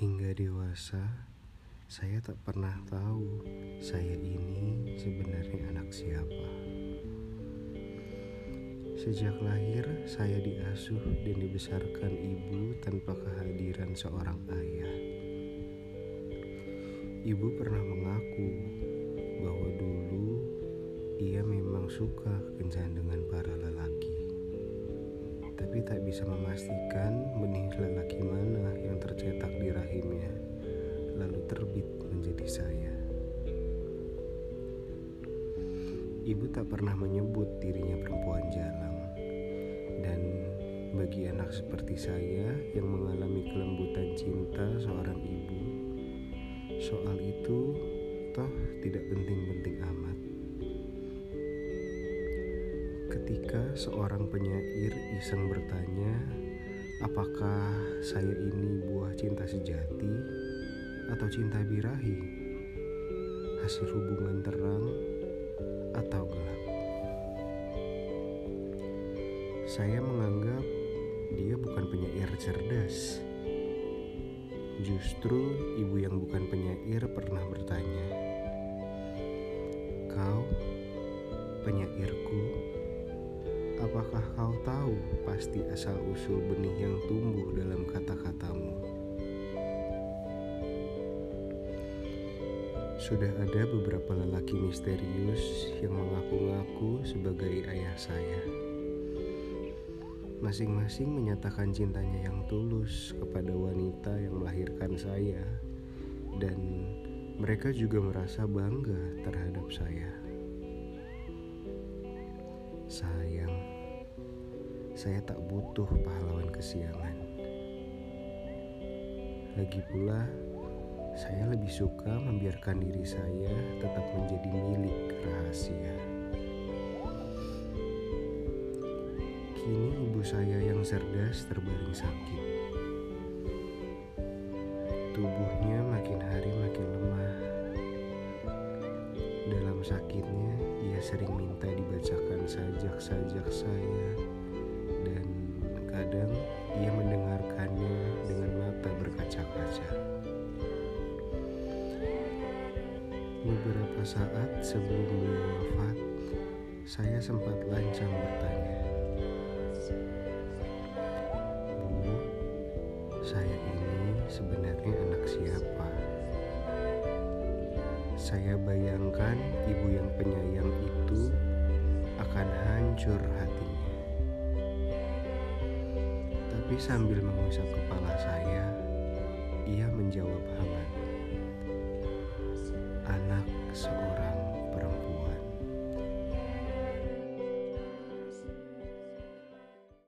[0.00, 1.28] Hingga dewasa,
[1.84, 3.44] saya tak pernah tahu
[3.84, 6.48] saya ini sebenarnya anak siapa.
[8.96, 14.94] Sejak lahir, saya diasuh dan dibesarkan ibu tanpa kehadiran seorang ayah.
[17.20, 18.48] Ibu pernah mengaku
[19.44, 20.28] bahwa dulu
[21.20, 24.16] ia memang suka kencan dengan para lelaki.
[25.60, 28.09] Tapi tak bisa memastikan benih lelaki
[36.20, 38.96] Ibu tak pernah menyebut dirinya perempuan jalang,
[40.04, 40.20] dan
[40.92, 45.60] bagi anak seperti saya yang mengalami kelembutan cinta seorang ibu,
[46.76, 47.72] soal itu
[48.36, 48.52] toh
[48.84, 50.18] tidak penting-penting amat.
[53.10, 56.14] Ketika seorang penyair iseng bertanya,
[57.00, 57.74] apakah
[58.04, 60.14] saya ini buah cinta sejati
[61.16, 62.40] atau cinta birahi?
[63.60, 64.84] Hasil hubungan terang
[66.00, 66.60] atau gelap?
[69.68, 70.64] Saya menganggap
[71.36, 73.20] dia bukan penyair cerdas.
[74.80, 75.38] Justru
[75.76, 78.06] ibu yang bukan penyair pernah bertanya,
[80.08, 80.42] "Kau
[81.68, 82.42] penyairku?"
[83.80, 84.92] Apakah kau tahu
[85.24, 88.76] pasti asal-usul benih yang tumbuh dalam kata-katamu?
[93.00, 98.40] Sudah ada beberapa lelaki misterius yang mengaku-ngaku sebagai ayah saya.
[100.40, 105.44] Masing-masing menyatakan cintanya yang tulus kepada wanita yang melahirkan saya,
[106.40, 106.56] dan
[107.36, 110.08] mereka juga merasa bangga terhadap saya.
[112.88, 113.52] Sayang,
[114.96, 117.16] saya tak butuh pahlawan kesiangan.
[119.60, 120.24] Lagi pula,
[121.20, 124.39] saya lebih suka membiarkan diri saya tetap menjadi
[125.50, 125.94] rahasia.
[129.58, 132.42] Kini ibu saya yang cerdas terbaring sakit.
[135.10, 137.34] Tubuhnya makin hari makin lemah.
[139.50, 140.54] Dalam sakitnya,
[140.86, 144.06] ia sering minta dibacakan sajak-sajak saya
[145.02, 145.26] dan
[145.90, 146.30] kadang
[146.78, 147.09] ia mendengarkannya
[154.00, 155.96] Beberapa saat sebelum beliau wafat,
[156.88, 158.80] saya sempat lancang bertanya,
[161.84, 162.16] Bu,
[163.20, 165.88] saya ini sebenarnya anak siapa?
[168.16, 169.36] Saya bayangkan
[169.68, 171.28] ibu yang penyayang itu
[172.24, 173.92] akan hancur hatinya.
[176.48, 178.64] Tapi sambil mengusap kepala saya,
[179.68, 180.69] ia menjawab hangat.